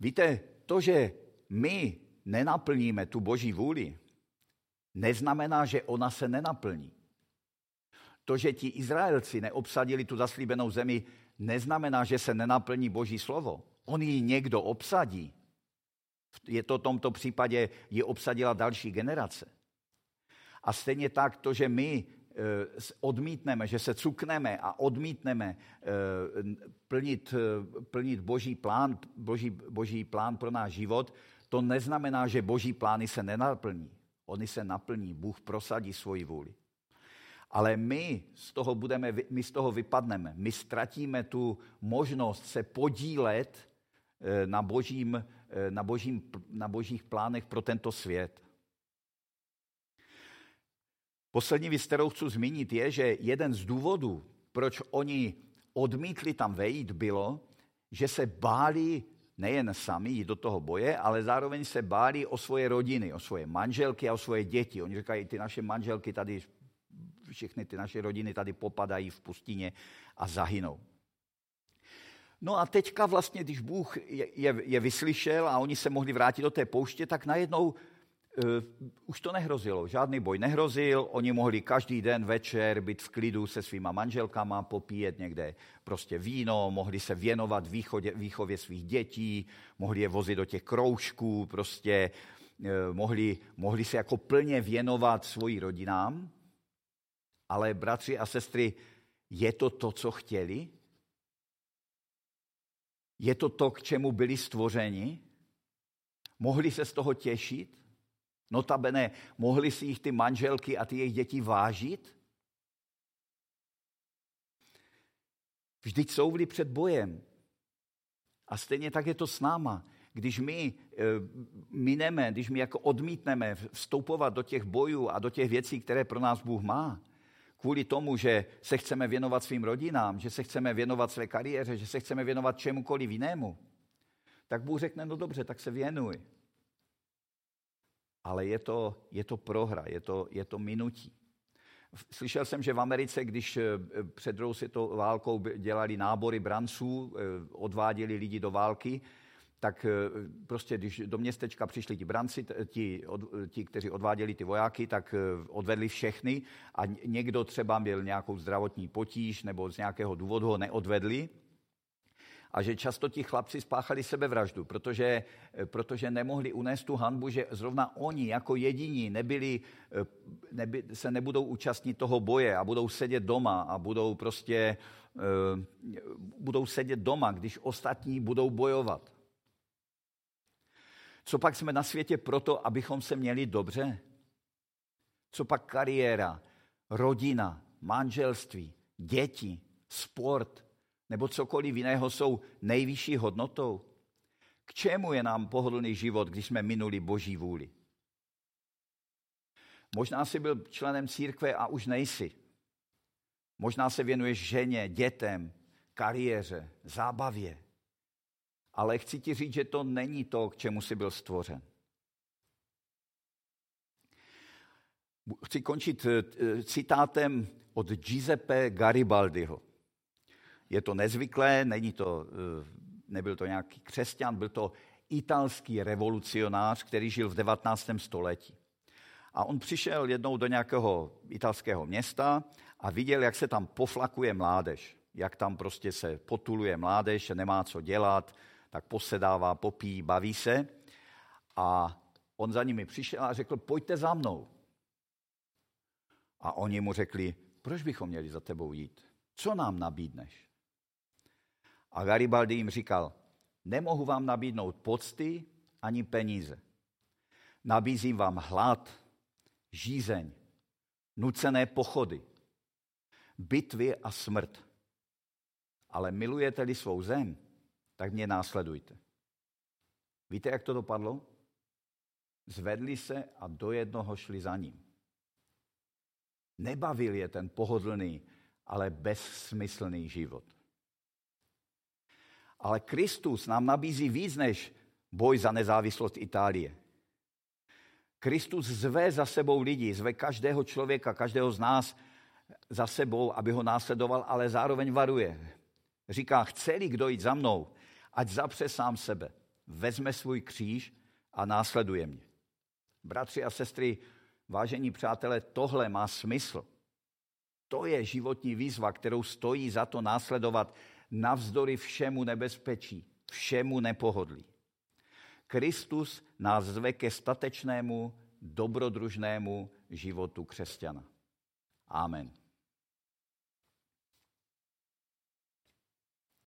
Víte, 0.00 0.40
to, 0.66 0.80
že 0.80 1.12
my 1.50 2.00
nenaplníme 2.24 3.06
tu 3.06 3.20
boží 3.20 3.52
vůli, 3.52 3.98
neznamená, 4.94 5.64
že 5.64 5.82
ona 5.82 6.10
se 6.10 6.28
nenaplní. 6.28 6.92
To, 8.24 8.36
že 8.36 8.52
ti 8.52 8.68
Izraelci 8.68 9.40
neobsadili 9.40 10.04
tu 10.04 10.16
zaslíbenou 10.16 10.70
zemi, 10.70 11.02
neznamená, 11.38 12.04
že 12.04 12.18
se 12.18 12.34
nenaplní 12.34 12.88
Boží 12.88 13.18
slovo. 13.18 13.66
On 13.84 14.02
ji 14.02 14.20
někdo 14.20 14.62
obsadí. 14.62 15.32
Je 16.46 16.62
to 16.62 16.78
v 16.78 16.82
tomto 16.82 17.10
případě 17.10 17.68
ji 17.90 18.02
obsadila 18.02 18.52
další 18.52 18.90
generace. 18.90 19.55
A 20.66 20.72
stejně 20.72 21.08
tak 21.08 21.36
to, 21.36 21.54
že 21.54 21.68
my 21.68 22.04
eh, 22.04 22.34
odmítneme, 23.00 23.66
že 23.66 23.78
se 23.78 23.94
cukneme 23.94 24.58
a 24.58 24.78
odmítneme 24.78 25.56
eh, 25.56 25.86
plnit, 26.88 27.34
eh, 27.34 27.82
plnit 27.82 28.20
boží, 28.20 28.54
plán, 28.54 28.98
boží, 29.16 29.50
boží 29.50 30.04
plán 30.04 30.36
pro 30.36 30.50
náš 30.50 30.72
život, 30.72 31.14
to 31.48 31.62
neznamená, 31.62 32.26
že 32.26 32.42
boží 32.42 32.72
plány 32.72 33.08
se 33.08 33.22
nenaplní. 33.22 33.90
Oni 34.26 34.46
se 34.46 34.64
naplní, 34.64 35.14
Bůh 35.14 35.40
prosadí 35.40 35.92
svoji 35.92 36.24
vůli. 36.24 36.54
Ale 37.50 37.76
my 37.76 38.22
z 38.34 38.52
toho, 38.52 38.74
budeme, 38.74 39.14
my 39.30 39.42
z 39.42 39.50
toho 39.50 39.72
vypadneme. 39.72 40.34
My 40.36 40.52
ztratíme 40.52 41.22
tu 41.22 41.58
možnost 41.80 42.46
se 42.46 42.62
podílet 42.62 43.68
na, 44.46 44.62
božím, 44.62 45.24
na, 45.70 45.82
božím, 45.82 46.22
na 46.50 46.68
božích 46.68 47.02
plánech 47.02 47.44
pro 47.44 47.62
tento 47.62 47.92
svět. 47.92 48.45
Poslední 51.36 51.68
věc, 51.68 51.86
kterou 51.86 52.08
chci 52.08 52.30
zmínit, 52.30 52.72
je, 52.72 52.90
že 52.90 53.16
jeden 53.20 53.54
z 53.54 53.64
důvodů, 53.64 54.24
proč 54.52 54.82
oni 54.90 55.34
odmítli 55.72 56.34
tam 56.34 56.54
vejít, 56.54 56.90
bylo, 56.90 57.40
že 57.92 58.08
se 58.08 58.26
báli 58.26 59.02
nejen 59.38 59.74
sami 59.74 60.10
jít 60.10 60.24
do 60.24 60.36
toho 60.36 60.60
boje, 60.60 60.96
ale 60.96 61.22
zároveň 61.22 61.64
se 61.64 61.82
báli 61.82 62.26
o 62.26 62.38
svoje 62.38 62.68
rodiny, 62.68 63.12
o 63.12 63.18
svoje 63.18 63.46
manželky 63.46 64.08
a 64.08 64.12
o 64.12 64.18
svoje 64.18 64.44
děti. 64.44 64.82
Oni 64.82 64.96
říkají, 64.96 65.24
ty 65.24 65.38
naše 65.38 65.62
manželky 65.62 66.12
tady 66.12 66.42
všechny 67.30 67.64
ty 67.64 67.76
naše 67.76 68.00
rodiny 68.00 68.34
tady 68.34 68.52
popadají 68.52 69.10
v 69.10 69.20
pustině 69.20 69.72
a 70.16 70.28
zahynou. 70.28 70.80
No 72.40 72.56
a 72.56 72.66
teďka 72.66 73.06
vlastně, 73.06 73.44
když 73.44 73.60
Bůh 73.60 73.96
je, 73.96 74.28
je, 74.40 74.62
je 74.64 74.80
vyslyšel 74.80 75.48
a 75.48 75.58
oni 75.58 75.76
se 75.76 75.90
mohli 75.90 76.12
vrátit 76.12 76.42
do 76.42 76.50
té 76.50 76.64
pouště, 76.64 77.06
tak 77.06 77.26
najednou 77.26 77.74
už 79.06 79.20
to 79.20 79.32
nehrozilo. 79.32 79.88
Žádný 79.88 80.20
boj 80.20 80.38
nehrozil, 80.38 81.08
oni 81.10 81.32
mohli 81.32 81.60
každý 81.60 82.02
den 82.02 82.24
večer 82.24 82.80
být 82.80 83.02
v 83.02 83.08
klidu 83.08 83.46
se 83.46 83.62
svýma 83.62 83.92
manželkama, 83.92 84.62
popíjet 84.62 85.18
někde 85.18 85.54
prostě 85.84 86.18
víno, 86.18 86.70
mohli 86.70 87.00
se 87.00 87.14
věnovat 87.14 87.66
východě, 87.66 88.12
výchově 88.14 88.58
svých 88.58 88.84
dětí, 88.84 89.46
mohli 89.78 90.00
je 90.00 90.08
vozit 90.08 90.36
do 90.36 90.44
těch 90.44 90.62
kroužků, 90.62 91.46
prostě 91.46 92.10
uh, 92.58 92.68
mohli, 92.92 93.38
mohli 93.56 93.84
se 93.84 93.96
jako 93.96 94.16
plně 94.16 94.60
věnovat 94.60 95.24
svoji 95.24 95.60
rodinám. 95.60 96.30
Ale 97.48 97.74
bratři 97.74 98.18
a 98.18 98.26
sestry, 98.26 98.74
je 99.30 99.52
to 99.52 99.70
to, 99.70 99.92
co 99.92 100.10
chtěli? 100.10 100.68
Je 103.18 103.34
to 103.34 103.48
to, 103.48 103.70
k 103.70 103.82
čemu 103.82 104.12
byli 104.12 104.36
stvořeni? 104.36 105.20
Mohli 106.38 106.70
se 106.70 106.84
z 106.84 106.92
toho 106.92 107.14
těšit? 107.14 107.76
Notabene, 108.50 109.10
mohli 109.38 109.70
si 109.70 109.86
jich 109.86 110.00
ty 110.00 110.12
manželky 110.12 110.78
a 110.78 110.84
ty 110.84 110.96
jejich 110.96 111.12
děti 111.12 111.40
vážit? 111.40 112.16
Vždyť 115.82 116.10
jsou 116.10 116.36
před 116.46 116.68
bojem. 116.68 117.22
A 118.48 118.56
stejně 118.56 118.90
tak 118.90 119.06
je 119.06 119.14
to 119.14 119.26
s 119.26 119.40
náma. 119.40 119.84
Když 120.12 120.38
my 120.38 120.74
e, 120.98 121.02
mineme, 121.70 122.32
když 122.32 122.50
my 122.50 122.58
jako 122.58 122.78
odmítneme 122.78 123.54
vstoupovat 123.54 124.34
do 124.34 124.42
těch 124.42 124.62
bojů 124.64 125.08
a 125.08 125.18
do 125.18 125.30
těch 125.30 125.50
věcí, 125.50 125.80
které 125.80 126.04
pro 126.04 126.20
nás 126.20 126.42
Bůh 126.42 126.62
má, 126.62 127.00
kvůli 127.56 127.84
tomu, 127.84 128.16
že 128.16 128.46
se 128.62 128.78
chceme 128.78 129.08
věnovat 129.08 129.44
svým 129.44 129.64
rodinám, 129.64 130.20
že 130.20 130.30
se 130.30 130.42
chceme 130.42 130.74
věnovat 130.74 131.10
své 131.10 131.26
kariéře, 131.26 131.76
že 131.76 131.86
se 131.86 132.00
chceme 132.00 132.24
věnovat 132.24 132.58
čemukoliv 132.58 133.10
jinému, 133.10 133.58
tak 134.48 134.62
Bůh 134.62 134.80
řekne, 134.80 135.06
no 135.06 135.16
dobře, 135.16 135.44
tak 135.44 135.60
se 135.60 135.70
věnuj. 135.70 136.20
Ale 138.26 138.46
je 138.46 138.58
to, 138.58 139.06
je 139.12 139.24
to 139.24 139.36
prohra, 139.36 139.84
je 139.86 140.00
to, 140.00 140.28
je 140.30 140.44
to 140.44 140.58
minutí. 140.58 141.12
Slyšel 142.10 142.44
jsem, 142.44 142.62
že 142.62 142.72
v 142.72 142.80
Americe, 142.80 143.24
když 143.24 143.56
eh, 143.56 143.62
před 144.14 144.36
druhou 144.36 144.54
světovou 144.54 144.96
válkou 144.96 145.42
dělali 145.56 145.96
nábory 145.96 146.40
branců, 146.40 147.14
eh, 147.16 147.22
odváděli 147.52 148.16
lidi 148.16 148.40
do 148.40 148.50
války, 148.50 149.00
tak 149.60 149.84
eh, 149.84 149.90
prostě 150.46 150.78
když 150.78 151.02
do 151.06 151.18
městečka 151.18 151.66
přišli 151.66 151.96
ti 151.96 152.04
branci, 152.04 152.46
ti, 152.64 153.02
ti, 153.48 153.64
kteří 153.64 153.90
odváděli 153.90 154.34
ty 154.34 154.44
vojáky, 154.44 154.86
tak 154.86 155.14
odvedli 155.48 155.88
všechny 155.88 156.42
a 156.74 156.82
někdo 157.06 157.44
třeba 157.44 157.78
měl 157.78 158.02
nějakou 158.02 158.36
zdravotní 158.36 158.88
potíž 158.88 159.42
nebo 159.42 159.70
z 159.70 159.76
nějakého 159.76 160.14
důvodu 160.14 160.46
ho 160.46 160.58
neodvedli, 160.58 161.28
a 162.56 162.62
že 162.62 162.76
často 162.76 163.08
ti 163.08 163.22
chlapci 163.22 163.60
spáchali 163.60 164.02
sebevraždu, 164.02 164.64
protože, 164.64 165.24
eh, 165.54 165.66
protože 165.66 166.10
nemohli 166.10 166.52
unést 166.52 166.84
tu 166.84 166.96
hanbu, 166.96 167.28
že 167.28 167.46
zrovna 167.50 167.96
oni 167.96 168.28
jako 168.28 168.56
jediní 168.56 169.10
nebyli, 169.10 169.60
eh, 169.92 170.04
neby, 170.52 170.84
se 170.92 171.10
nebudou 171.10 171.44
účastnit 171.44 171.98
toho 171.98 172.20
boje 172.20 172.56
a 172.56 172.64
budou 172.64 172.88
sedět 172.88 173.22
doma 173.22 173.62
a 173.62 173.78
budou 173.78 174.14
prostě 174.14 174.76
eh, 175.18 176.00
budou 176.38 176.66
sedět 176.66 176.98
doma, 176.98 177.32
když 177.32 177.58
ostatní 177.62 178.20
budou 178.20 178.50
bojovat. 178.50 179.12
Co 181.24 181.38
pak 181.38 181.56
jsme 181.56 181.72
na 181.72 181.82
světě 181.82 182.18
proto, 182.18 182.66
abychom 182.66 183.02
se 183.02 183.16
měli 183.16 183.46
dobře? 183.46 183.98
Co 185.32 185.44
pak 185.44 185.64
kariéra, 185.64 186.42
rodina, 186.90 187.62
manželství, 187.80 188.72
děti, 188.96 189.60
sport, 189.88 190.65
nebo 191.08 191.28
cokoliv 191.28 191.76
jiného 191.76 192.10
jsou 192.10 192.40
nejvyšší 192.62 193.16
hodnotou? 193.16 193.84
K 194.64 194.74
čemu 194.74 195.12
je 195.12 195.22
nám 195.22 195.48
pohodlný 195.48 195.94
život, 195.94 196.28
když 196.28 196.46
jsme 196.46 196.62
minuli 196.62 197.00
boží 197.00 197.36
vůli? 197.36 197.70
Možná 199.96 200.24
jsi 200.24 200.38
byl 200.38 200.64
členem 200.70 201.08
církve 201.08 201.54
a 201.54 201.66
už 201.66 201.86
nejsi. 201.86 202.32
Možná 203.58 203.90
se 203.90 204.04
věnuješ 204.04 204.48
ženě, 204.48 204.88
dětem, 204.88 205.52
kariéře, 205.94 206.70
zábavě. 206.84 207.58
Ale 208.72 208.98
chci 208.98 209.20
ti 209.20 209.34
říct, 209.34 209.52
že 209.52 209.64
to 209.64 209.84
není 209.84 210.24
to, 210.24 210.50
k 210.50 210.56
čemu 210.56 210.80
jsi 210.80 210.94
byl 210.94 211.10
stvořen. 211.10 211.62
Chci 215.44 215.62
končit 215.62 216.06
eh, 216.06 216.62
citátem 216.62 217.48
od 217.74 217.92
Giuseppe 217.92 218.70
Garibaldiho. 218.70 219.62
Je 220.70 220.82
to 220.82 220.94
nezvyklé, 220.94 221.64
není 221.64 221.92
to, 221.92 222.26
eh, 222.28 222.68
nebyl 223.08 223.36
to 223.36 223.46
nějaký 223.46 223.80
křesťan, 223.80 224.36
byl 224.36 224.48
to 224.48 224.72
italský 225.08 225.82
revolucionář, 225.82 226.82
který 226.82 227.10
žil 227.10 227.28
v 227.28 227.34
19. 227.34 227.98
století. 227.98 228.54
A 229.34 229.44
on 229.44 229.58
přišel 229.58 230.08
jednou 230.08 230.36
do 230.36 230.46
nějakého 230.46 231.12
italského 231.28 231.86
města 231.86 232.44
a 232.80 232.90
viděl, 232.90 233.22
jak 233.22 233.34
se 233.34 233.48
tam 233.48 233.66
poflakuje 233.66 234.34
mládež. 234.34 234.96
Jak 235.14 235.36
tam 235.36 235.56
prostě 235.56 235.92
se 235.92 236.18
potuluje 236.18 236.76
mládež, 236.76 237.28
nemá 237.28 237.64
co 237.64 237.80
dělat, 237.80 238.34
tak 238.70 238.84
posedává, 238.84 239.54
popí, 239.54 240.02
baví 240.02 240.34
se. 240.34 240.68
A 241.56 241.98
on 242.36 242.52
za 242.52 242.62
nimi 242.62 242.86
přišel 242.86 243.24
a 243.24 243.32
řekl, 243.32 243.56
pojďte 243.56 243.96
za 243.96 244.14
mnou. 244.14 244.48
A 246.40 246.56
oni 246.56 246.80
mu 246.80 246.92
řekli, 246.92 247.34
proč 247.62 247.82
bychom 247.82 248.08
měli 248.08 248.30
za 248.30 248.40
tebou 248.40 248.72
jít? 248.72 249.00
Co 249.34 249.54
nám 249.54 249.78
nabídneš? 249.78 250.48
A 251.96 252.04
Garibaldi 252.04 252.54
jim 252.54 252.70
říkal, 252.70 253.12
nemohu 253.64 254.04
vám 254.04 254.26
nabídnout 254.26 254.76
pocty 254.76 255.44
ani 255.82 256.02
peníze. 256.02 256.60
Nabízím 257.64 258.16
vám 258.16 258.36
hlad, 258.36 259.00
žízeň, 259.72 260.30
nucené 261.16 261.66
pochody, 261.66 262.22
bitvy 263.38 263.96
a 263.96 264.10
smrt. 264.10 264.64
Ale 265.90 266.12
milujete-li 266.12 266.74
svou 266.74 267.02
zem, 267.02 267.36
tak 267.96 268.12
mě 268.12 268.26
následujte. 268.26 268.98
Víte, 270.30 270.48
jak 270.48 270.62
to 270.62 270.72
dopadlo? 270.72 271.26
Zvedli 272.46 272.96
se 272.96 273.24
a 273.38 273.48
do 273.48 273.72
jednoho 273.72 274.16
šli 274.16 274.40
za 274.40 274.56
ním. 274.56 274.84
Nebavil 276.58 277.14
je 277.14 277.28
ten 277.28 277.48
pohodlný, 277.48 278.22
ale 278.66 278.90
bezsmyslný 278.90 280.08
život. 280.08 280.55
Ale 282.66 282.80
Kristus 282.80 283.46
nám 283.46 283.66
nabízí 283.66 284.08
víc 284.08 284.36
než 284.36 284.74
boj 285.12 285.38
za 285.38 285.52
nezávislost 285.52 286.16
Itálie. 286.16 286.74
Kristus 288.18 288.66
zve 288.66 289.12
za 289.12 289.26
sebou 289.26 289.62
lidi, 289.62 289.94
zve 289.94 290.12
každého 290.12 290.64
člověka, 290.64 291.14
každého 291.14 291.52
z 291.52 291.58
nás 291.58 291.96
za 292.70 292.86
sebou, 292.86 293.38
aby 293.38 293.52
ho 293.52 293.62
následoval, 293.62 294.24
ale 294.28 294.48
zároveň 294.48 294.92
varuje. 294.92 295.50
Říká, 296.08 296.44
chce-li 296.44 296.88
kdo 296.88 297.08
jít 297.08 297.20
za 297.20 297.34
mnou, 297.34 297.70
ať 298.12 298.28
zapře 298.28 298.68
sám 298.68 298.96
sebe, 298.96 299.30
vezme 299.66 300.12
svůj 300.12 300.40
kříž 300.40 300.94
a 301.32 301.46
následuje 301.46 302.06
mě. 302.06 302.26
Bratři 303.04 303.44
a 303.44 303.50
sestry, 303.50 303.98
vážení 304.48 304.90
přátelé, 304.90 305.40
tohle 305.40 305.88
má 305.88 306.08
smysl. 306.08 306.64
To 307.68 307.86
je 307.86 308.04
životní 308.04 308.54
výzva, 308.54 308.92
kterou 308.92 309.22
stojí 309.22 309.70
za 309.70 309.86
to 309.86 310.02
následovat 310.02 310.74
navzdory 311.10 311.76
všemu 311.76 312.24
nebezpečí, 312.24 313.04
všemu 313.30 313.80
nepohodlí. 313.80 314.44
Kristus 315.46 316.22
nás 316.38 316.64
zve 316.64 316.92
ke 316.92 317.10
statečnému, 317.10 318.14
dobrodružnému 318.42 319.70
životu 319.90 320.44
křesťana. 320.44 321.04
Amen. 321.88 322.30